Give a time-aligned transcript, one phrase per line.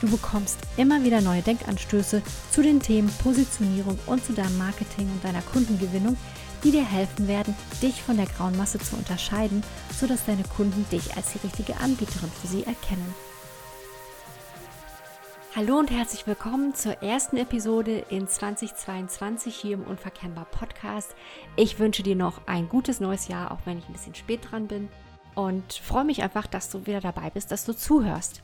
[0.00, 5.22] Du bekommst immer wieder neue Denkanstöße zu den Themen Positionierung und zu deinem Marketing und
[5.22, 6.16] deiner Kundengewinnung,
[6.64, 9.62] die dir helfen werden, dich von der grauen Masse zu unterscheiden,
[9.98, 13.14] sodass deine Kunden dich als die richtige Anbieterin für sie erkennen.
[15.54, 21.14] Hallo und herzlich willkommen zur ersten Episode in 2022 hier im Unverkennbar Podcast.
[21.56, 24.66] Ich wünsche dir noch ein gutes neues Jahr, auch wenn ich ein bisschen spät dran
[24.66, 24.88] bin.
[25.34, 28.42] Und freue mich einfach, dass du wieder dabei bist, dass du zuhörst.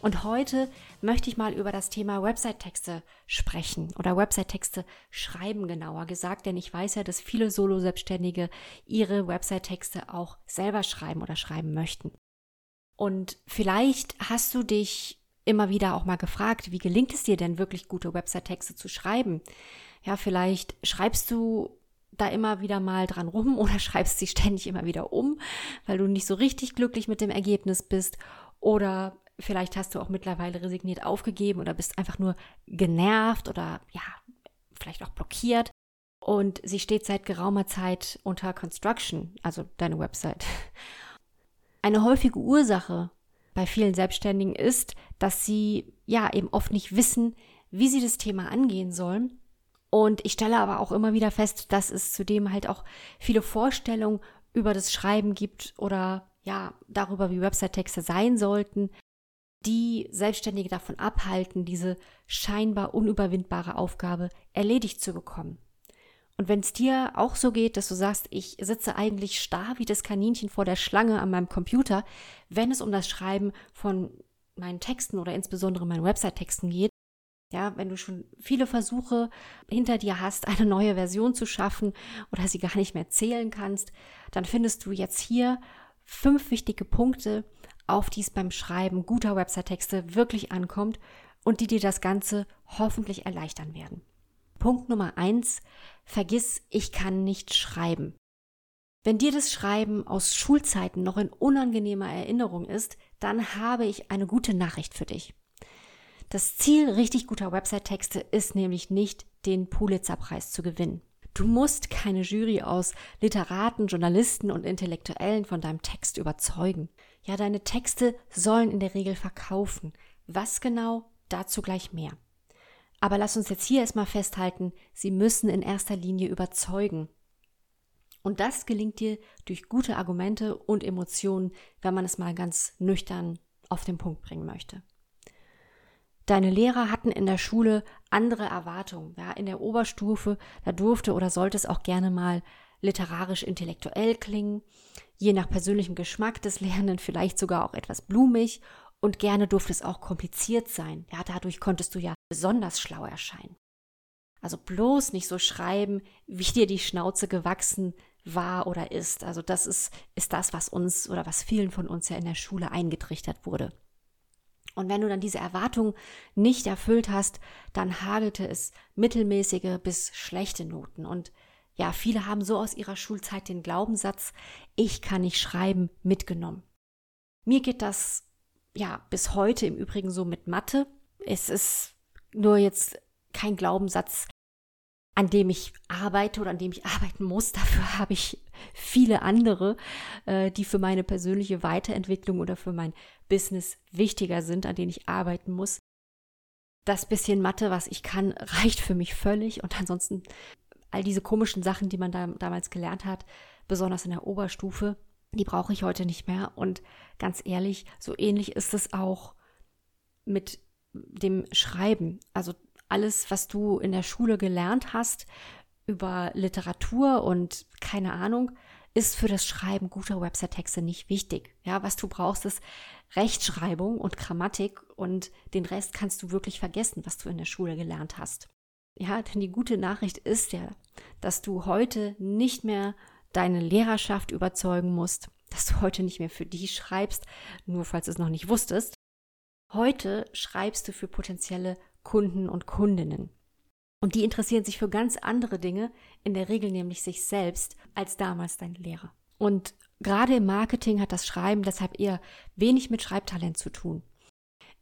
[0.00, 0.70] Und heute
[1.00, 6.72] möchte ich mal über das Thema Website-Texte sprechen oder Website-Texte schreiben genauer gesagt, denn ich
[6.72, 8.48] weiß ja, dass viele Solo-Selbstständige
[8.86, 12.12] ihre Website-Texte auch selber schreiben oder schreiben möchten.
[12.96, 17.58] Und vielleicht hast du dich immer wieder auch mal gefragt, wie gelingt es dir denn
[17.58, 19.40] wirklich gute Website-Texte zu schreiben?
[20.04, 21.76] Ja, vielleicht schreibst du
[22.12, 25.40] da immer wieder mal dran rum oder schreibst sie ständig immer wieder um,
[25.86, 28.18] weil du nicht so richtig glücklich mit dem Ergebnis bist
[28.60, 32.34] oder Vielleicht hast du auch mittlerweile resigniert aufgegeben oder bist einfach nur
[32.66, 34.02] genervt oder ja,
[34.80, 35.70] vielleicht auch blockiert.
[36.20, 40.44] Und sie steht seit geraumer Zeit unter Construction, also deine Website.
[41.82, 43.10] Eine häufige Ursache
[43.54, 47.36] bei vielen Selbstständigen ist, dass sie ja eben oft nicht wissen,
[47.70, 49.38] wie sie das Thema angehen sollen.
[49.90, 52.84] Und ich stelle aber auch immer wieder fest, dass es zudem halt auch
[53.20, 54.20] viele Vorstellungen
[54.52, 58.90] über das Schreiben gibt oder ja, darüber, wie Website-Texte sein sollten
[59.66, 65.58] die Selbstständige davon abhalten, diese scheinbar unüberwindbare Aufgabe erledigt zu bekommen.
[66.36, 69.84] Und wenn es dir auch so geht, dass du sagst, ich sitze eigentlich starr wie
[69.84, 72.04] das Kaninchen vor der Schlange an meinem Computer,
[72.48, 74.10] wenn es um das Schreiben von
[74.54, 76.90] meinen Texten oder insbesondere meinen Website-Texten geht,
[77.52, 79.30] ja, wenn du schon viele Versuche
[79.68, 81.92] hinter dir hast, eine neue Version zu schaffen
[82.30, 83.90] oder sie gar nicht mehr zählen kannst,
[84.30, 85.60] dann findest du jetzt hier
[86.04, 87.44] fünf wichtige Punkte,
[87.88, 90.98] auf die es beim Schreiben guter Website-Texte wirklich ankommt
[91.44, 94.02] und die dir das Ganze hoffentlich erleichtern werden.
[94.58, 95.60] Punkt Nummer eins:
[96.04, 98.14] Vergiss, ich kann nicht schreiben.
[99.04, 104.26] Wenn dir das Schreiben aus Schulzeiten noch in unangenehmer Erinnerung ist, dann habe ich eine
[104.26, 105.34] gute Nachricht für dich.
[106.28, 111.00] Das Ziel richtig guter Website-Texte ist nämlich nicht, den Pulitzer-Preis zu gewinnen.
[111.32, 116.88] Du musst keine Jury aus Literaten, Journalisten und Intellektuellen von deinem Text überzeugen.
[117.28, 119.92] Ja, deine Texte sollen in der Regel verkaufen.
[120.26, 121.10] Was genau?
[121.28, 122.12] Dazu gleich mehr.
[123.00, 127.10] Aber lass uns jetzt hier erstmal festhalten, sie müssen in erster Linie überzeugen.
[128.22, 131.52] Und das gelingt dir durch gute Argumente und Emotionen,
[131.82, 134.82] wenn man es mal ganz nüchtern auf den Punkt bringen möchte.
[136.24, 139.14] Deine Lehrer hatten in der Schule andere Erwartungen.
[139.18, 142.42] Ja, in der Oberstufe, da durfte oder sollte es auch gerne mal
[142.80, 144.62] literarisch intellektuell klingen,
[145.16, 148.60] je nach persönlichem Geschmack des Lernenden vielleicht sogar auch etwas blumig
[149.00, 151.06] und gerne durfte es auch kompliziert sein.
[151.12, 153.56] Ja, dadurch konntest du ja besonders schlau erscheinen.
[154.40, 157.94] Also bloß nicht so schreiben, wie dir die Schnauze gewachsen
[158.24, 159.24] war oder ist.
[159.24, 162.34] Also das ist, ist das, was uns oder was vielen von uns ja in der
[162.34, 163.72] Schule eingetrichtert wurde.
[164.74, 165.94] Und wenn du dann diese Erwartung
[166.36, 167.40] nicht erfüllt hast,
[167.72, 171.04] dann hagelte es mittelmäßige bis schlechte Noten.
[171.04, 171.32] Und
[171.78, 174.32] ja, viele haben so aus ihrer Schulzeit den Glaubenssatz,
[174.74, 176.64] ich kann nicht schreiben, mitgenommen.
[177.44, 178.24] Mir geht das
[178.76, 180.86] ja bis heute im Übrigen so mit Mathe.
[181.24, 181.94] Es ist
[182.34, 182.98] nur jetzt
[183.32, 184.26] kein Glaubenssatz,
[185.14, 187.52] an dem ich arbeite oder an dem ich arbeiten muss.
[187.52, 188.42] Dafür habe ich
[188.74, 189.76] viele andere,
[190.26, 192.92] äh, die für meine persönliche Weiterentwicklung oder für mein
[193.28, 195.78] Business wichtiger sind, an denen ich arbeiten muss.
[196.84, 199.62] Das bisschen Mathe, was ich kann, reicht für mich völlig.
[199.62, 200.24] Und ansonsten
[200.90, 203.24] all diese komischen Sachen, die man da, damals gelernt hat,
[203.66, 204.96] besonders in der Oberstufe,
[205.32, 206.52] die brauche ich heute nicht mehr.
[206.56, 206.82] Und
[207.18, 209.34] ganz ehrlich, so ähnlich ist es auch
[210.24, 210.58] mit
[210.92, 212.20] dem Schreiben.
[212.32, 212.54] Also
[212.88, 215.26] alles, was du in der Schule gelernt hast
[215.86, 218.52] über Literatur und keine Ahnung,
[218.94, 221.54] ist für das Schreiben guter Website-Texte nicht wichtig.
[221.62, 222.60] Ja, was du brauchst, ist
[223.14, 227.76] Rechtschreibung und Grammatik und den Rest kannst du wirklich vergessen, was du in der Schule
[227.76, 228.48] gelernt hast.
[228.98, 230.70] Ja, denn die gute Nachricht ist ja,
[231.20, 232.94] dass du heute nicht mehr
[233.32, 237.24] deine Lehrerschaft überzeugen musst, dass du heute nicht mehr für die schreibst,
[237.64, 238.98] nur falls du es noch nicht wusstest,
[239.74, 243.28] Heute schreibst du für potenzielle Kunden und Kundinnen.
[244.00, 245.92] Und die interessieren sich für ganz andere Dinge,
[246.24, 249.12] in der Regel nämlich sich selbst, als damals deine Lehrer.
[249.36, 252.20] Und gerade im Marketing hat das Schreiben deshalb eher
[252.56, 254.02] wenig mit Schreibtalent zu tun.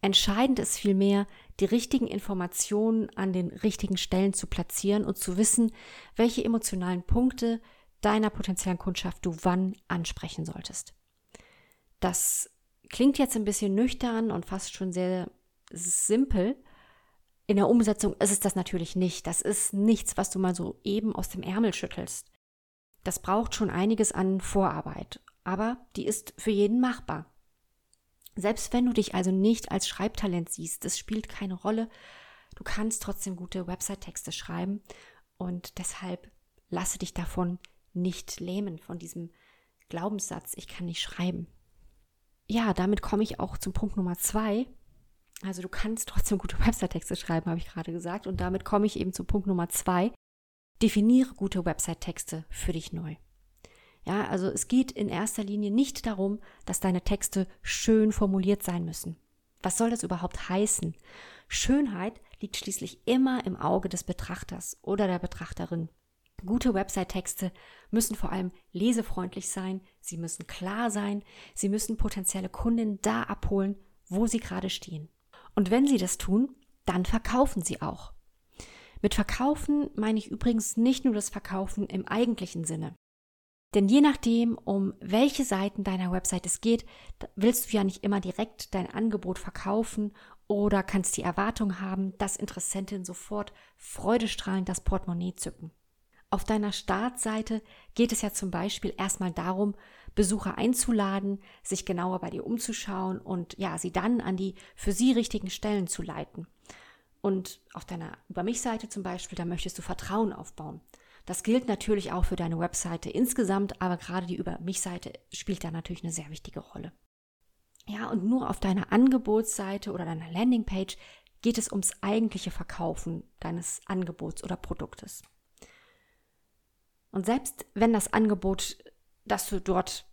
[0.06, 1.26] Entscheidend ist vielmehr,
[1.58, 5.72] die richtigen Informationen an den richtigen Stellen zu platzieren und zu wissen,
[6.14, 7.60] welche emotionalen Punkte
[8.02, 10.94] deiner potenziellen Kundschaft du wann ansprechen solltest.
[11.98, 12.48] Das
[12.88, 15.28] klingt jetzt ein bisschen nüchtern und fast schon sehr
[15.72, 16.54] simpel.
[17.48, 19.26] In der Umsetzung ist es das natürlich nicht.
[19.26, 22.30] Das ist nichts, was du mal so eben aus dem Ärmel schüttelst.
[23.02, 27.26] Das braucht schon einiges an Vorarbeit, aber die ist für jeden machbar.
[28.36, 31.88] Selbst wenn du dich also nicht als Schreibtalent siehst, das spielt keine Rolle.
[32.54, 34.82] Du kannst trotzdem gute Website-Texte schreiben
[35.36, 36.30] und deshalb
[36.68, 37.58] lasse dich davon
[37.92, 39.30] nicht lähmen, von diesem
[39.88, 41.46] Glaubenssatz, ich kann nicht schreiben
[42.48, 44.66] ja, damit komme ich auch zum Punkt Nummer zwei.
[45.42, 48.26] Also du kannst trotzdem gute Website-Texte schreiben, habe ich gerade gesagt.
[48.26, 50.12] Und damit komme ich eben zu Punkt Nummer zwei.
[50.82, 53.16] Definiere gute Website-Texte für dich neu.
[54.06, 58.84] Ja, also es geht in erster Linie nicht darum, dass deine Texte schön formuliert sein
[58.84, 59.16] müssen.
[59.62, 60.94] Was soll das überhaupt heißen?
[61.48, 65.88] Schönheit liegt schließlich immer im Auge des Betrachters oder der Betrachterin.
[66.44, 67.50] Gute Website-Texte
[67.90, 71.24] müssen vor allem lesefreundlich sein, sie müssen klar sein,
[71.54, 73.74] sie müssen potenzielle Kunden da abholen,
[74.08, 75.08] wo sie gerade stehen.
[75.54, 76.54] Und wenn sie das tun,
[76.84, 78.12] dann verkaufen sie auch.
[79.02, 82.94] Mit Verkaufen meine ich übrigens nicht nur das Verkaufen im eigentlichen Sinne.
[83.76, 86.86] Denn je nachdem, um welche Seiten deiner Website es geht,
[87.34, 90.14] willst du ja nicht immer direkt dein Angebot verkaufen
[90.46, 95.72] oder kannst die Erwartung haben, dass Interessenten sofort freudestrahlend das Portemonnaie zücken.
[96.30, 97.60] Auf deiner Startseite
[97.94, 99.74] geht es ja zum Beispiel erstmal darum,
[100.14, 105.12] Besucher einzuladen, sich genauer bei dir umzuschauen und ja, sie dann an die für sie
[105.12, 106.46] richtigen Stellen zu leiten.
[107.20, 110.80] Und auf deiner Über mich-Seite zum Beispiel, da möchtest du Vertrauen aufbauen.
[111.26, 115.72] Das gilt natürlich auch für deine Webseite insgesamt, aber gerade die Über mich-Seite spielt da
[115.72, 116.92] natürlich eine sehr wichtige Rolle.
[117.88, 120.96] Ja, und nur auf deiner Angebotsseite oder deiner Landingpage
[121.42, 125.22] geht es ums eigentliche Verkaufen deines Angebots oder Produktes.
[127.10, 128.78] Und selbst wenn das Angebot,
[129.24, 130.08] das du dort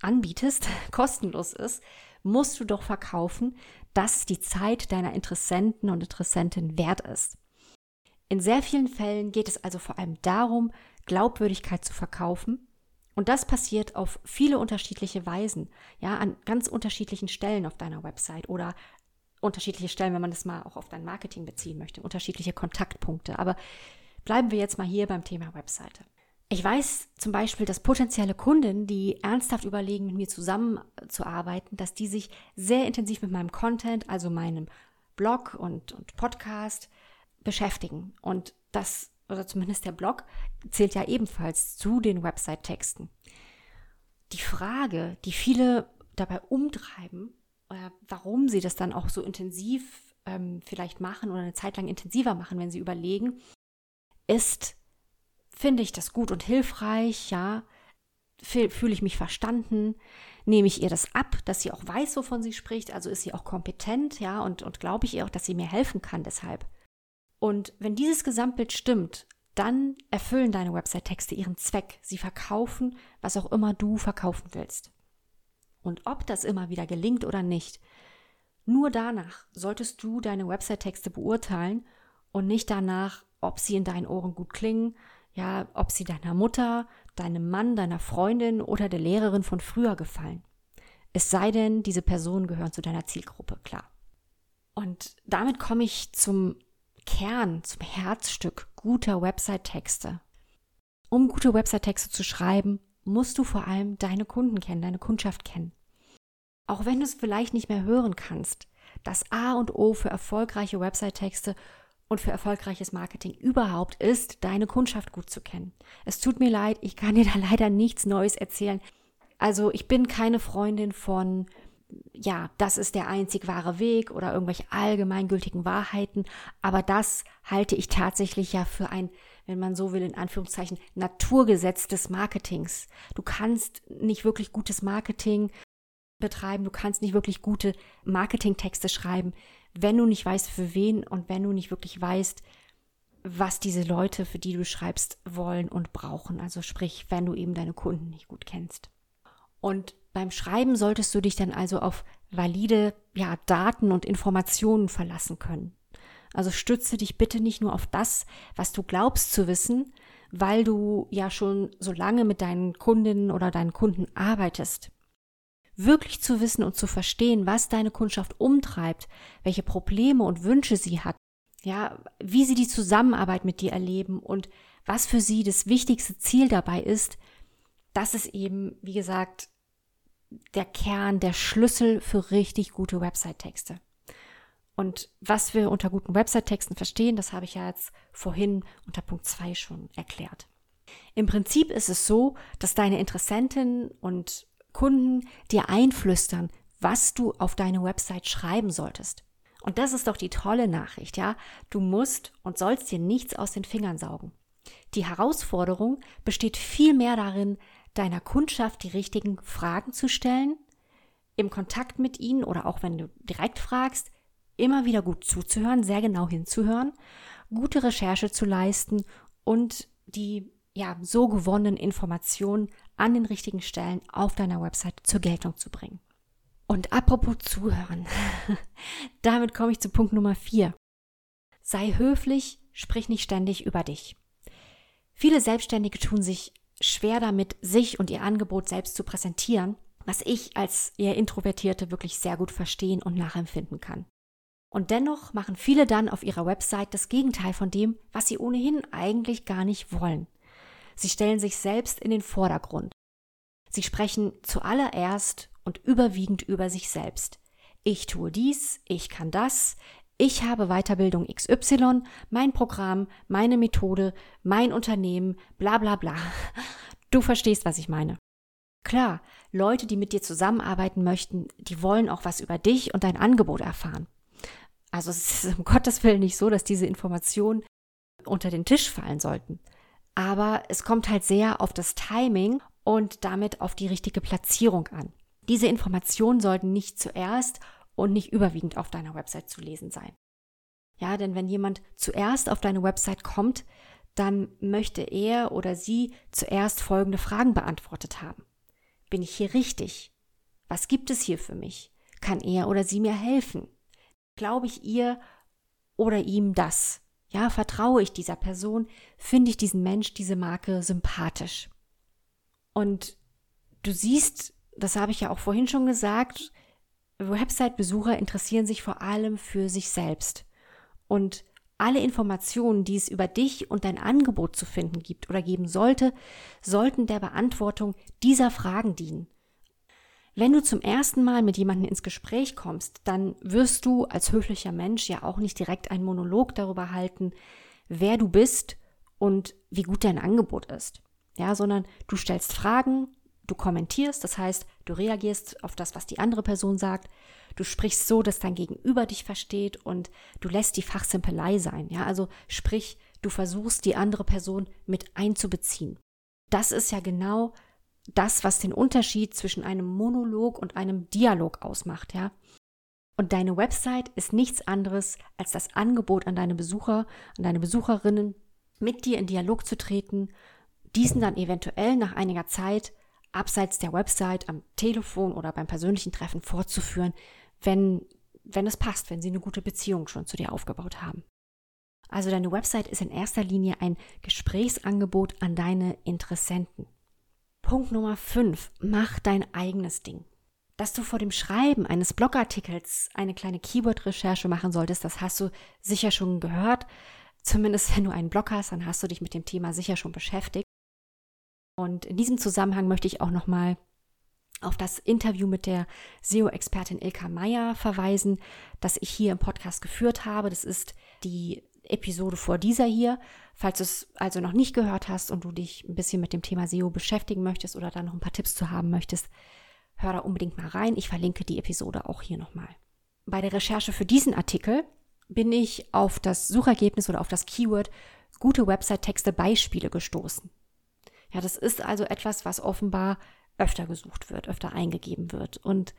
[0.00, 1.82] anbietest, kostenlos ist,
[2.22, 3.56] musst du doch verkaufen,
[3.94, 7.38] dass die Zeit deiner Interessenten und Interessenten wert ist.
[8.32, 10.72] In sehr vielen Fällen geht es also vor allem darum,
[11.04, 12.66] Glaubwürdigkeit zu verkaufen.
[13.14, 15.68] Und das passiert auf viele unterschiedliche Weisen,
[16.00, 18.74] ja, an ganz unterschiedlichen Stellen auf deiner Website oder
[19.42, 23.38] unterschiedliche Stellen, wenn man das mal auch auf dein Marketing beziehen möchte, unterschiedliche Kontaktpunkte.
[23.38, 23.54] Aber
[24.24, 26.02] bleiben wir jetzt mal hier beim Thema Webseite.
[26.48, 32.06] Ich weiß zum Beispiel, dass potenzielle Kunden, die ernsthaft überlegen, mit mir zusammenzuarbeiten, dass die
[32.06, 34.68] sich sehr intensiv mit meinem Content, also meinem
[35.16, 36.88] Blog und, und Podcast
[37.44, 38.14] beschäftigen.
[38.22, 40.24] Und das, oder zumindest der Blog,
[40.70, 43.10] zählt ja ebenfalls zu den Website-Texten.
[44.32, 47.34] Die Frage, die viele dabei umtreiben,
[48.08, 52.34] warum sie das dann auch so intensiv ähm, vielleicht machen oder eine Zeit lang intensiver
[52.34, 53.40] machen, wenn sie überlegen,
[54.26, 54.76] ist,
[55.54, 57.30] Finde ich das gut und hilfreich?
[57.30, 57.62] Ja.
[58.42, 59.94] Fühle ich mich verstanden?
[60.44, 62.92] Nehme ich ihr das ab, dass sie auch weiß, wovon sie spricht?
[62.92, 64.18] Also ist sie auch kompetent?
[64.18, 64.42] Ja.
[64.42, 66.66] Und, und glaube ich ihr auch, dass sie mir helfen kann deshalb?
[67.42, 71.98] Und wenn dieses Gesamtbild stimmt, dann erfüllen deine Website-Texte ihren Zweck.
[72.00, 74.92] Sie verkaufen, was auch immer du verkaufen willst.
[75.82, 77.80] Und ob das immer wieder gelingt oder nicht,
[78.64, 81.84] nur danach solltest du deine Website-Texte beurteilen
[82.30, 84.94] und nicht danach, ob sie in deinen Ohren gut klingen,
[85.34, 90.44] ja, ob sie deiner Mutter, deinem Mann, deiner Freundin oder der Lehrerin von früher gefallen.
[91.12, 93.90] Es sei denn, diese Personen gehören zu deiner Zielgruppe, klar.
[94.74, 96.54] Und damit komme ich zum
[97.06, 100.20] Kern, zum Herzstück guter Website-Texte.
[101.08, 105.72] Um gute Website-Texte zu schreiben, musst du vor allem deine Kunden kennen, deine Kundschaft kennen.
[106.66, 108.68] Auch wenn du es vielleicht nicht mehr hören kannst,
[109.04, 111.54] das A und O für erfolgreiche Website-Texte
[112.08, 115.72] und für erfolgreiches Marketing überhaupt ist, deine Kundschaft gut zu kennen.
[116.04, 118.80] Es tut mir leid, ich kann dir da leider nichts Neues erzählen.
[119.38, 121.46] Also ich bin keine Freundin von,
[122.12, 126.24] ja, das ist der einzig wahre Weg oder irgendwelche allgemeingültigen Wahrheiten,
[126.60, 129.10] aber das halte ich tatsächlich ja für ein,
[129.46, 132.86] wenn man so will, in Anführungszeichen, Naturgesetz des Marketings.
[133.14, 135.50] Du kannst nicht wirklich gutes Marketing
[136.18, 139.32] betreiben, du kannst nicht wirklich gute Marketingtexte schreiben,
[139.74, 142.42] wenn du nicht weißt, für wen und wenn du nicht wirklich weißt,
[143.24, 146.40] was diese Leute, für die du schreibst, wollen und brauchen.
[146.40, 148.90] Also sprich, wenn du eben deine Kunden nicht gut kennst.
[149.60, 155.38] Und Beim Schreiben solltest du dich dann also auf valide ja, Daten und Informationen verlassen
[155.38, 155.74] können.
[156.34, 158.26] Also stütze dich bitte nicht nur auf das,
[158.56, 159.92] was du glaubst zu wissen,
[160.30, 164.90] weil du ja schon so lange mit deinen Kundinnen oder deinen Kunden arbeitest.
[165.76, 169.08] Wirklich zu wissen und zu verstehen, was deine Kundschaft umtreibt,
[169.42, 171.16] welche Probleme und Wünsche sie hat,
[171.62, 174.48] ja, wie sie die Zusammenarbeit mit dir erleben und
[174.84, 177.18] was für sie das wichtigste Ziel dabei ist,
[177.92, 179.48] das ist eben, wie gesagt,
[180.54, 183.80] der Kern, der Schlüssel für richtig gute Website-Texte.
[184.74, 189.26] Und was wir unter guten Website-Texten verstehen, das habe ich ja jetzt vorhin unter Punkt
[189.26, 190.48] 2 schon erklärt.
[191.14, 197.54] Im Prinzip ist es so, dass deine Interessentinnen und Kunden dir einflüstern, was du auf
[197.54, 199.24] deine Website schreiben solltest.
[199.62, 201.36] Und das ist doch die tolle Nachricht, ja?
[201.70, 204.32] Du musst und sollst dir nichts aus den Fingern saugen.
[204.94, 207.58] Die Herausforderung besteht vielmehr darin,
[207.94, 210.56] deiner Kundschaft die richtigen Fragen zu stellen,
[211.36, 214.10] im Kontakt mit ihnen oder auch wenn du direkt fragst,
[214.56, 216.92] immer wieder gut zuzuhören, sehr genau hinzuhören,
[217.52, 219.04] gute Recherche zu leisten
[219.44, 225.56] und die ja so gewonnenen Informationen an den richtigen Stellen auf deiner Website zur Geltung
[225.56, 226.00] zu bringen.
[226.66, 228.06] Und apropos zuhören,
[229.22, 230.74] damit komme ich zu Punkt Nummer vier.
[231.62, 234.16] Sei höflich, sprich nicht ständig über dich.
[235.12, 240.56] Viele Selbstständige tun sich schwer damit, sich und ihr Angebot selbst zu präsentieren, was ich
[240.56, 244.06] als eher Introvertierte wirklich sehr gut verstehen und nachempfinden kann.
[244.72, 248.82] Und dennoch machen viele dann auf ihrer Website das Gegenteil von dem, was sie ohnehin
[248.90, 250.26] eigentlich gar nicht wollen.
[250.96, 252.92] Sie stellen sich selbst in den Vordergrund.
[253.70, 257.38] Sie sprechen zuallererst und überwiegend über sich selbst.
[257.84, 259.76] Ich tue dies, ich kann das,
[260.22, 264.14] ich habe Weiterbildung XY, mein Programm, meine Methode,
[264.44, 266.14] mein Unternehmen, bla bla bla.
[267.10, 268.18] Du verstehst, was ich meine.
[268.84, 273.16] Klar, Leute, die mit dir zusammenarbeiten möchten, die wollen auch was über dich und dein
[273.16, 274.06] Angebot erfahren.
[274.92, 277.64] Also es ist um Gottes Willen nicht so, dass diese Informationen
[278.24, 279.58] unter den Tisch fallen sollten.
[280.14, 285.12] Aber es kommt halt sehr auf das Timing und damit auf die richtige Platzierung an.
[285.48, 287.58] Diese Informationen sollten nicht zuerst
[287.94, 290.14] und nicht überwiegend auf deiner Website zu lesen sein.
[290.96, 293.64] Ja, denn wenn jemand zuerst auf deine Website kommt,
[294.14, 298.44] dann möchte er oder sie zuerst folgende Fragen beantwortet haben.
[299.10, 300.12] Bin ich hier richtig?
[300.68, 301.92] Was gibt es hier für mich?
[302.20, 303.68] Kann er oder sie mir helfen?
[304.36, 305.20] Glaube ich ihr
[305.96, 307.00] oder ihm das?
[307.28, 308.86] Ja, vertraue ich dieser Person?
[309.16, 311.70] Finde ich diesen Mensch, diese Marke sympathisch?
[312.74, 313.16] Und
[313.82, 316.52] du siehst, das habe ich ja auch vorhin schon gesagt,
[317.30, 320.44] Website-Besucher interessieren sich vor allem für sich selbst.
[321.08, 321.44] Und
[321.78, 326.12] alle Informationen, die es über dich und dein Angebot zu finden gibt oder geben sollte,
[326.60, 329.26] sollten der Beantwortung dieser Fragen dienen.
[330.34, 334.72] Wenn du zum ersten Mal mit jemandem ins Gespräch kommst, dann wirst du als höflicher
[334.72, 337.32] Mensch ja auch nicht direkt einen Monolog darüber halten,
[337.88, 338.76] wer du bist
[339.18, 341.02] und wie gut dein Angebot ist.
[341.36, 343.08] Ja, sondern du stellst Fragen,
[343.46, 347.08] du kommentierst, das heißt, du reagierst auf das, was die andere Person sagt,
[347.56, 350.10] du sprichst so, dass dein Gegenüber dich versteht und
[350.40, 351.88] du lässt die Fachsimpelei sein.
[351.90, 355.98] Ja, also sprich, du versuchst die andere Person mit einzubeziehen.
[356.50, 357.54] Das ist ja genau
[358.14, 362.32] das, was den Unterschied zwischen einem Monolog und einem Dialog ausmacht, ja.
[363.16, 368.34] Und deine Website ist nichts anderes als das Angebot an deine Besucher, an deine Besucherinnen,
[368.80, 370.30] mit dir in Dialog zu treten,
[370.96, 372.92] diesen dann eventuell nach einiger Zeit
[373.32, 377.12] abseits der Website am Telefon oder beim persönlichen Treffen fortzuführen,
[377.60, 378.04] wenn,
[378.44, 381.24] wenn es passt, wenn sie eine gute Beziehung schon zu dir aufgebaut haben.
[382.08, 386.86] Also deine Website ist in erster Linie ein Gesprächsangebot an deine Interessenten.
[387.62, 388.70] Punkt Nummer 5.
[388.80, 390.24] Mach dein eigenes Ding.
[390.76, 395.50] Dass du vor dem Schreiben eines Blogartikels eine kleine Keyword-Recherche machen solltest, das hast du
[395.80, 396.86] sicher schon gehört.
[397.42, 400.12] Zumindest wenn du einen Blog hast, dann hast du dich mit dem Thema sicher schon
[400.12, 400.66] beschäftigt.
[401.74, 403.76] Und in diesem Zusammenhang möchte ich auch nochmal
[404.60, 405.86] auf das Interview mit der
[406.22, 408.38] SEO-Expertin Ilka Meyer verweisen,
[408.80, 410.50] das ich hier im Podcast geführt habe.
[410.50, 413.18] Das ist die Episode vor dieser hier.
[413.54, 416.42] Falls du es also noch nicht gehört hast und du dich ein bisschen mit dem
[416.42, 419.28] Thema SEO beschäftigen möchtest oder da noch ein paar Tipps zu haben möchtest,
[419.96, 420.96] hör da unbedingt mal rein.
[420.96, 422.68] Ich verlinke die Episode auch hier nochmal.
[423.26, 424.84] Bei der Recherche für diesen Artikel
[425.28, 427.90] bin ich auf das Suchergebnis oder auf das Keyword
[428.38, 430.50] gute Website-Texte Beispiele gestoßen.
[431.32, 433.18] Ja, das ist also etwas, was offenbar
[433.58, 435.56] öfter gesucht wird, öfter eingegeben wird.
[435.58, 435.94] Und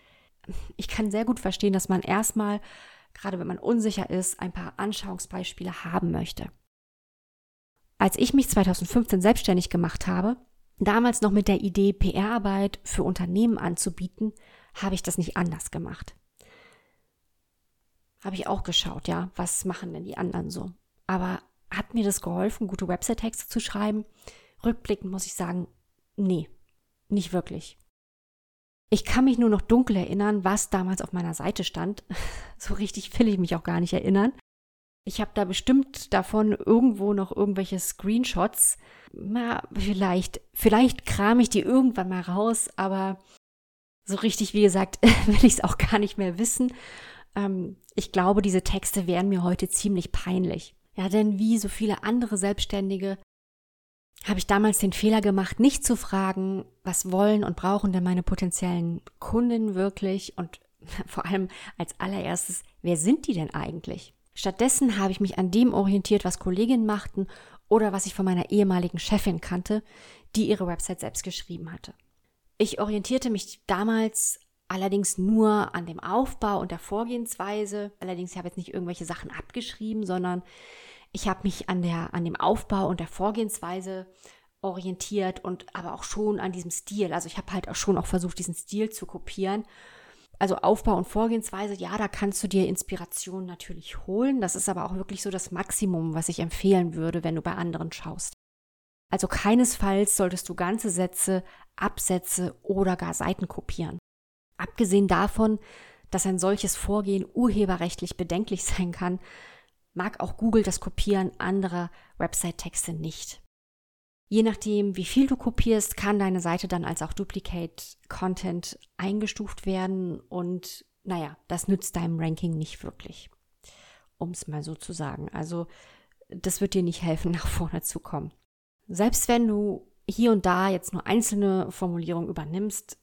[0.75, 2.59] ich kann sehr gut verstehen, dass man erstmal
[3.13, 6.51] gerade wenn man unsicher ist, ein paar Anschauungsbeispiele haben möchte.
[7.97, 10.37] Als ich mich 2015 selbstständig gemacht habe,
[10.77, 14.33] damals noch mit der Idee, PR-Arbeit für Unternehmen anzubieten,
[14.73, 16.15] habe ich das nicht anders gemacht.
[18.23, 20.71] Habe ich auch geschaut, ja, was machen denn die anderen so?
[21.07, 24.05] Aber hat mir das geholfen, gute Website-Texte zu schreiben?
[24.65, 25.67] Rückblickend muss ich sagen,
[26.15, 26.49] nee,
[27.09, 27.77] nicht wirklich.
[28.89, 32.03] Ich kann mich nur noch dunkel erinnern, was damals auf meiner Seite stand.
[32.59, 34.31] So richtig will ich mich auch gar nicht erinnern.
[35.03, 38.77] Ich habe da bestimmt davon irgendwo noch irgendwelche Screenshots.
[39.11, 43.19] Na, vielleicht, vielleicht kram ich die irgendwann mal raus, aber
[44.05, 46.73] so richtig, wie gesagt, will ich es auch gar nicht mehr wissen.
[47.35, 50.73] Ähm, ich glaube, diese Texte wären mir heute ziemlich peinlich.
[50.95, 53.17] Ja, denn wie so viele andere Selbstständige
[54.25, 58.23] habe ich damals den Fehler gemacht, nicht zu fragen, was wollen und brauchen denn meine
[58.23, 60.59] potenziellen Kunden wirklich und
[61.07, 64.13] vor allem als allererstes, wer sind die denn eigentlich?
[64.33, 67.27] Stattdessen habe ich mich an dem orientiert, was Kolleginnen machten
[67.67, 69.83] oder was ich von meiner ehemaligen Chefin kannte,
[70.35, 71.93] die ihre Website selbst geschrieben hatte.
[72.57, 77.91] Ich orientierte mich damals allerdings nur an dem Aufbau und der Vorgehensweise.
[77.99, 80.41] Allerdings habe ich jetzt nicht irgendwelche Sachen abgeschrieben, sondern
[81.13, 84.07] ich habe mich an, der, an dem Aufbau und der Vorgehensweise
[84.61, 87.13] orientiert und aber auch schon an diesem Stil.
[87.13, 89.63] Also ich habe halt auch schon auch versucht, diesen Stil zu kopieren.
[90.39, 94.41] Also Aufbau und Vorgehensweise, ja, da kannst du dir Inspiration natürlich holen.
[94.41, 97.53] Das ist aber auch wirklich so das Maximum, was ich empfehlen würde, wenn du bei
[97.53, 98.33] anderen schaust.
[99.11, 101.43] Also keinesfalls solltest du ganze Sätze,
[101.75, 103.99] Absätze oder gar Seiten kopieren.
[104.57, 105.59] Abgesehen davon,
[106.09, 109.19] dass ein solches Vorgehen urheberrechtlich bedenklich sein kann,
[109.93, 113.41] mag auch Google das Kopieren anderer Website-Texte nicht.
[114.27, 119.65] Je nachdem, wie viel du kopierst, kann deine Seite dann als auch Duplicate Content eingestuft
[119.65, 123.29] werden und naja, das nützt deinem Ranking nicht wirklich,
[124.17, 125.29] um es mal so zu sagen.
[125.33, 125.67] Also
[126.29, 128.31] das wird dir nicht helfen, nach vorne zu kommen.
[128.87, 132.97] Selbst wenn du hier und da jetzt nur einzelne Formulierungen übernimmst,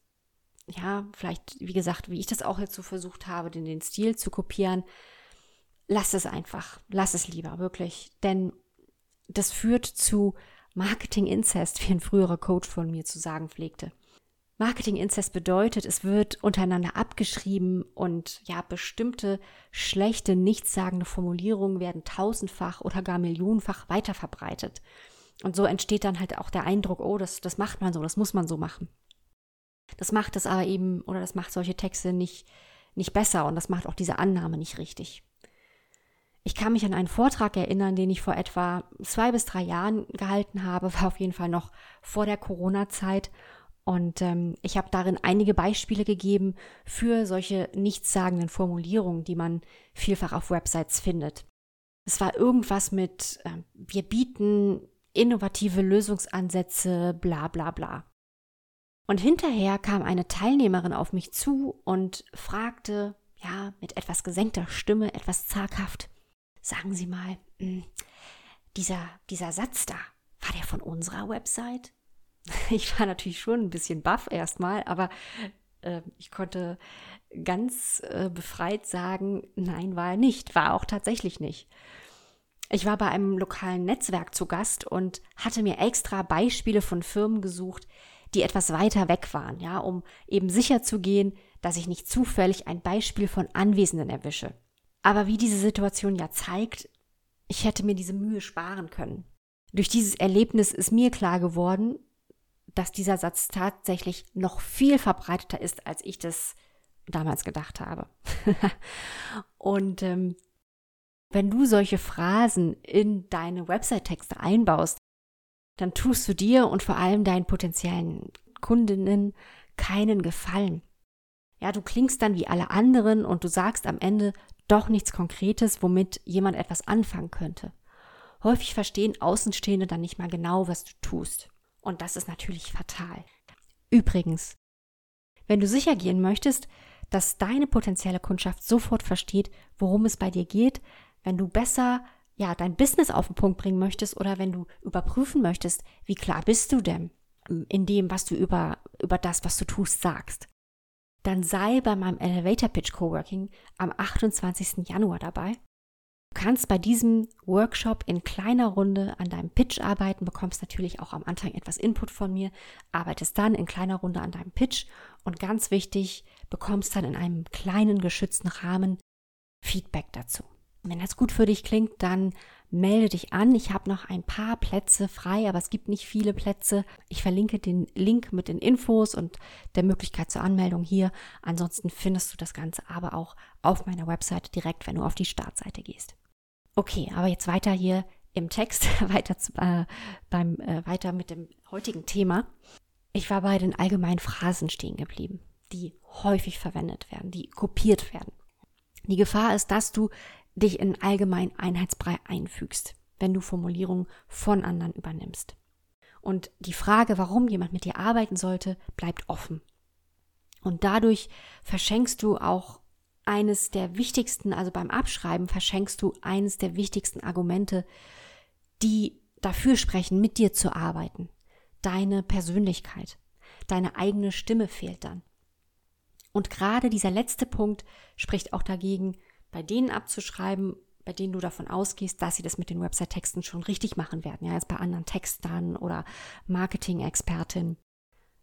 [0.66, 4.16] ja, vielleicht, wie gesagt, wie ich das auch jetzt so versucht habe, den, den Stil
[4.16, 4.85] zu kopieren,
[5.90, 8.12] lass es einfach, lass es lieber, wirklich.
[8.23, 8.52] Denn
[9.28, 10.34] das führt zu
[10.75, 13.93] Marketing-Inzest, wie ein früherer Coach von mir zu sagen pflegte.
[14.58, 19.41] Marketing-Inzest bedeutet, es wird untereinander abgeschrieben und ja, bestimmte
[19.73, 24.82] schlechte, nichtssagende Formulierungen werden tausendfach oder gar millionenfach weiterverbreitet.
[25.43, 28.17] Und so entsteht dann halt auch der Eindruck, oh, das, das macht man so, das
[28.17, 28.88] muss man so machen.
[29.97, 32.47] Das macht es aber eben, oder das macht solche Texte nicht,
[32.95, 35.25] nicht besser und das macht auch diese Annahme nicht richtig.
[36.43, 40.07] Ich kann mich an einen Vortrag erinnern, den ich vor etwa zwei bis drei Jahren
[40.09, 41.71] gehalten habe, war auf jeden Fall noch
[42.03, 43.31] vor der Corona-Zeit.
[43.85, 49.63] Und ähm, ich habe darin einige Beispiele gegeben für solche nichtssagenden Formulierungen, die man
[49.95, 51.47] vielfach auf Websites findet.
[52.07, 58.05] Es war irgendwas mit, äh, wir bieten innovative Lösungsansätze, bla bla bla.
[59.07, 65.15] Und hinterher kam eine Teilnehmerin auf mich zu und fragte, ja, mit etwas gesenkter Stimme,
[65.15, 66.11] etwas zaghaft,
[66.60, 67.84] Sagen Sie mal, hm,
[68.76, 69.96] dieser, dieser Satz da,
[70.40, 71.92] war der von unserer Website?
[72.70, 75.10] Ich war natürlich schon ein bisschen baff erstmal, aber
[75.82, 76.78] äh, ich konnte
[77.44, 81.68] ganz äh, befreit sagen, nein, war er nicht, war auch tatsächlich nicht.
[82.70, 87.40] Ich war bei einem lokalen Netzwerk zu Gast und hatte mir extra Beispiele von Firmen
[87.40, 87.86] gesucht,
[88.34, 92.68] die etwas weiter weg waren, ja, um eben sicher zu gehen, dass ich nicht zufällig
[92.68, 94.54] ein Beispiel von Anwesenden erwische.
[95.02, 96.89] Aber wie diese Situation ja zeigt,
[97.49, 99.25] ich hätte mir diese Mühe sparen können.
[99.73, 101.99] Durch dieses Erlebnis ist mir klar geworden,
[102.75, 106.54] dass dieser Satz tatsächlich noch viel verbreiteter ist, als ich das
[107.06, 108.08] damals gedacht habe.
[109.58, 110.36] und ähm,
[111.30, 114.99] wenn du solche Phrasen in deine Website-Texte einbaust,
[115.76, 119.32] dann tust du dir und vor allem deinen potenziellen Kundinnen
[119.76, 120.82] keinen Gefallen.
[121.60, 124.32] Ja, du klingst dann wie alle anderen und du sagst am Ende
[124.71, 127.73] doch nichts Konkretes, womit jemand etwas anfangen könnte.
[128.43, 131.50] Häufig verstehen Außenstehende dann nicht mal genau, was du tust.
[131.80, 133.25] Und das ist natürlich fatal.
[133.91, 134.56] Übrigens,
[135.47, 136.69] wenn du sicher gehen möchtest,
[137.11, 140.80] dass deine potenzielle Kundschaft sofort versteht, worum es bei dir geht,
[141.25, 142.04] wenn du besser
[142.37, 146.43] ja, dein Business auf den Punkt bringen möchtest oder wenn du überprüfen möchtest, wie klar
[146.43, 147.11] bist du denn
[147.69, 150.49] in dem, was du über, über das, was du tust, sagst
[151.23, 154.89] dann sei bei meinem Elevator Pitch Coworking am 28.
[154.89, 155.52] Januar dabei.
[156.33, 161.13] Du kannst bei diesem Workshop in kleiner Runde an deinem Pitch arbeiten, bekommst natürlich auch
[161.13, 162.52] am Anfang etwas Input von mir,
[162.93, 164.87] arbeitest dann in kleiner Runde an deinem Pitch
[165.25, 168.99] und ganz wichtig, bekommst dann in einem kleinen geschützten Rahmen
[169.65, 170.45] Feedback dazu.
[170.83, 172.33] Wenn das gut für dich klingt, dann
[172.71, 173.54] melde dich an.
[173.54, 176.85] Ich habe noch ein paar Plätze frei, aber es gibt nicht viele Plätze.
[177.09, 179.39] Ich verlinke den Link mit den Infos und
[179.75, 181.13] der Möglichkeit zur Anmeldung hier.
[181.43, 185.25] Ansonsten findest du das Ganze aber auch auf meiner Webseite direkt, wenn du auf die
[185.25, 186.15] Startseite gehst.
[186.76, 189.85] Okay, aber jetzt weiter hier im Text, weiter, zu, äh,
[190.28, 192.47] beim, äh, weiter mit dem heutigen Thema.
[193.13, 195.41] Ich war bei den allgemeinen Phrasen stehen geblieben,
[195.73, 198.33] die häufig verwendet werden, die kopiert werden.
[199.04, 200.11] Die Gefahr ist, dass du
[200.54, 205.56] dich in allgemein Einheitsbrei einfügst, wenn du Formulierungen von anderen übernimmst.
[206.21, 209.63] Und die Frage, warum jemand mit dir arbeiten sollte, bleibt offen.
[210.63, 211.28] Und dadurch
[211.65, 212.80] verschenkst du auch
[213.25, 217.86] eines der wichtigsten, also beim Abschreiben verschenkst du eines der wichtigsten Argumente,
[218.82, 221.28] die dafür sprechen, mit dir zu arbeiten.
[221.82, 223.19] Deine Persönlichkeit,
[223.67, 225.23] deine eigene Stimme fehlt dann.
[226.32, 227.84] Und gerade dieser letzte Punkt
[228.17, 229.17] spricht auch dagegen,
[229.50, 233.63] bei denen abzuschreiben, bei denen du davon ausgehst, dass sie das mit den Website-Texten schon
[233.63, 234.47] richtig machen werden.
[234.47, 236.04] Ja, jetzt bei anderen Textern oder
[236.47, 237.76] Marketing-Expertinnen.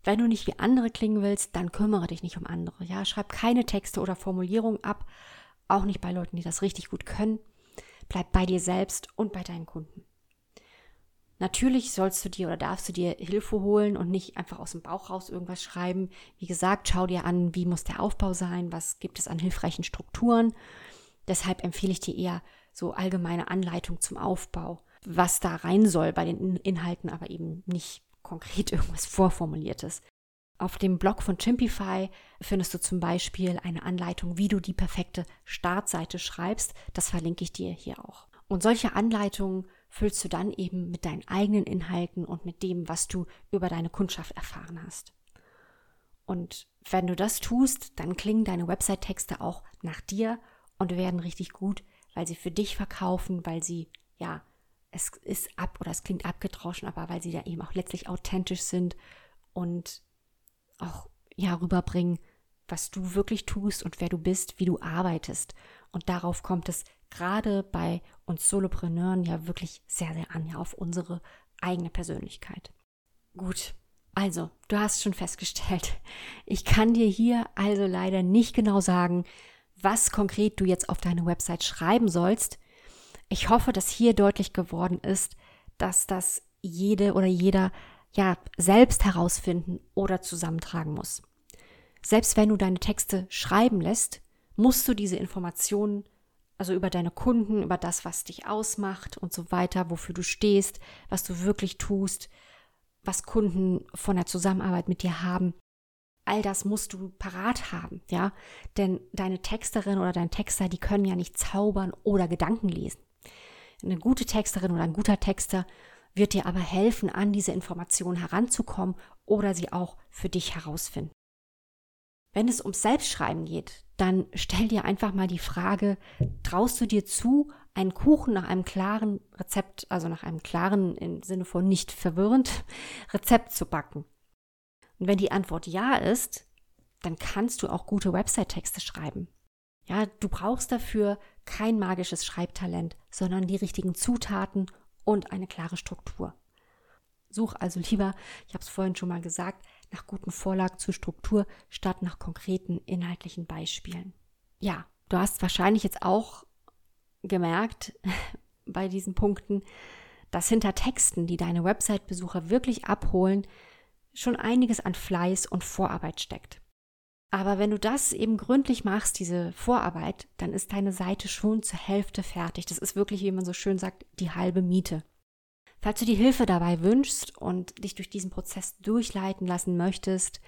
[0.04, 2.84] Wenn du nicht wie andere klingen willst, dann kümmere dich nicht um andere.
[2.84, 5.06] Ja, schreib keine Texte oder Formulierungen ab,
[5.68, 7.40] auch nicht bei Leuten, die das richtig gut können.
[8.10, 10.06] Bleib bei dir selbst und bei deinen Kunden.
[11.40, 14.82] Natürlich sollst du dir oder darfst du dir Hilfe holen und nicht einfach aus dem
[14.82, 16.10] Bauch raus irgendwas schreiben.
[16.40, 19.84] Wie gesagt, schau dir an, wie muss der Aufbau sein, was gibt es an hilfreichen
[19.84, 20.54] Strukturen.
[21.28, 22.42] Deshalb empfehle ich dir eher
[22.74, 28.04] so allgemeine Anleitung zum Aufbau, was da rein soll bei den Inhalten, aber eben nicht
[28.22, 30.02] konkret irgendwas Vorformuliertes.
[30.60, 32.10] Auf dem Blog von Chimpify
[32.42, 36.74] findest du zum Beispiel eine Anleitung, wie du die perfekte Startseite schreibst.
[36.94, 38.28] Das verlinke ich dir hier auch.
[38.48, 43.08] Und solche Anleitungen füllst du dann eben mit deinen eigenen Inhalten und mit dem, was
[43.08, 45.14] du über deine Kundschaft erfahren hast.
[46.26, 50.40] Und wenn du das tust, dann klingen deine Website-Texte auch nach dir
[50.80, 54.42] und werden richtig gut, weil sie für dich verkaufen, weil sie, ja,
[54.92, 58.62] es ist ab oder es klingt abgedroschen, aber weil sie da eben auch letztlich authentisch
[58.62, 58.96] sind
[59.54, 60.02] und
[60.80, 62.20] auch, ja, rüberbringen,
[62.68, 65.54] was du wirklich tust und wer du bist, wie du arbeitest.
[65.92, 70.74] Und darauf kommt es gerade bei uns Solopreneuren ja wirklich sehr, sehr an, ja, auf
[70.74, 71.22] unsere
[71.62, 72.72] eigene Persönlichkeit.
[73.36, 73.74] Gut,
[74.14, 76.00] also, du hast schon festgestellt,
[76.46, 79.26] ich kann dir hier also leider nicht genau sagen,
[79.82, 82.60] was konkret du jetzt auf deine Website schreiben sollst.
[83.30, 85.36] Ich hoffe, dass hier deutlich geworden ist,
[85.78, 87.72] dass das jede oder jeder
[88.14, 91.22] ja selbst herausfinden oder zusammentragen muss.
[92.06, 94.22] Selbst wenn du deine Texte schreiben lässt,
[94.56, 96.04] musst du diese Informationen
[96.58, 100.80] also über deine Kunden, über das, was dich ausmacht und so weiter, wofür du stehst,
[101.10, 102.30] was du wirklich tust,
[103.04, 105.54] was Kunden von der Zusammenarbeit mit dir haben.
[106.28, 108.34] All das musst du parat haben, ja?
[108.76, 113.00] Denn deine Texterin oder dein Texter, die können ja nicht zaubern oder Gedanken lesen.
[113.82, 115.66] Eine gute Texterin oder ein guter Texter
[116.16, 121.12] wird dir aber helfen, an diese Informationen heranzukommen oder sie auch für dich herausfinden.
[122.34, 125.98] Wenn es ums Selbstschreiben geht, dann stell dir einfach mal die Frage,
[126.44, 131.24] traust du dir zu, einen Kuchen nach einem klaren Rezept, also nach einem klaren im
[131.24, 132.66] Sinne von nicht verwirrend
[133.14, 134.04] Rezept zu backen?
[135.00, 136.48] Und wenn die Antwort ja ist,
[137.02, 139.28] dann kannst du auch gute Website-Texte schreiben.
[139.86, 144.66] Ja, du brauchst dafür kein magisches Schreibtalent, sondern die richtigen Zutaten
[145.06, 146.34] und eine klare Struktur.
[147.30, 148.14] Such also lieber,
[148.48, 152.80] ich habe es vorhin schon mal gesagt, nach guten Vorlagen zur Struktur statt nach konkreten
[152.86, 154.14] inhaltlichen Beispielen.
[154.60, 156.44] Ja, du hast wahrscheinlich jetzt auch
[157.24, 157.98] gemerkt
[158.66, 159.64] bei diesen Punkten,
[160.32, 163.48] dass hinter Texten, die deine Website-Besucher wirklich abholen,
[164.18, 166.60] schon einiges an Fleiß und Vorarbeit steckt.
[167.30, 171.78] Aber wenn du das eben gründlich machst, diese Vorarbeit, dann ist deine Seite schon zur
[171.78, 172.66] Hälfte fertig.
[172.66, 175.04] Das ist wirklich, wie man so schön sagt, die halbe Miete.
[175.82, 180.42] Falls du die Hilfe dabei wünschst und dich durch diesen Prozess durchleiten lassen möchtest,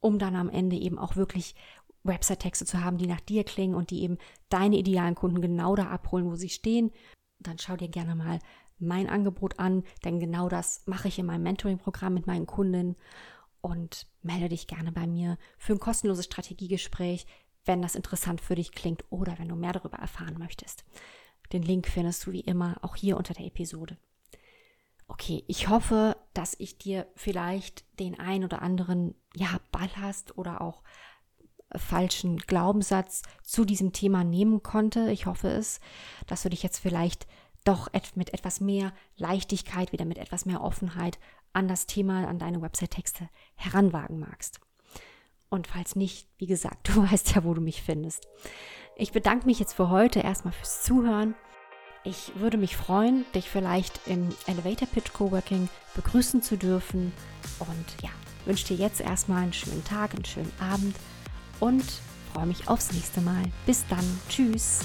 [0.00, 1.54] um dann am Ende eben auch wirklich
[2.02, 5.86] Website-Texte zu haben, die nach dir klingen und die eben deine idealen Kunden genau da
[5.86, 6.92] abholen, wo sie stehen,
[7.38, 8.40] dann schau dir gerne mal
[8.78, 12.96] mein Angebot an, denn genau das mache ich in meinem Mentoring-Programm mit meinen Kunden
[13.60, 17.26] und melde dich gerne bei mir für ein kostenloses Strategiegespräch,
[17.64, 20.84] wenn das interessant für dich klingt oder wenn du mehr darüber erfahren möchtest.
[21.52, 23.96] Den Link findest du wie immer auch hier unter der Episode.
[25.08, 30.82] Okay, ich hoffe, dass ich dir vielleicht den ein oder anderen ja Ballast oder auch
[31.74, 35.10] falschen Glaubenssatz zu diesem Thema nehmen konnte.
[35.10, 35.80] Ich hoffe es,
[36.26, 37.26] dass du dich jetzt vielleicht
[37.66, 41.18] doch mit etwas mehr Leichtigkeit, wieder mit etwas mehr Offenheit
[41.52, 44.60] an das Thema, an deine Website-Texte heranwagen magst.
[45.48, 48.26] Und falls nicht, wie gesagt, du weißt ja, wo du mich findest.
[48.96, 51.34] Ich bedanke mich jetzt für heute erstmal fürs Zuhören
[52.04, 57.12] Ich würde mich freuen, dich vielleicht im Elevator Pitch Coworking begrüßen zu dürfen.
[57.58, 58.10] Und ja,
[58.44, 60.96] wünsche dir jetzt erstmal einen schönen Tag, einen schönen Abend
[61.58, 61.84] und
[62.32, 63.42] freue mich aufs nächste Mal.
[63.66, 64.20] Bis dann.
[64.28, 64.80] Tschüss.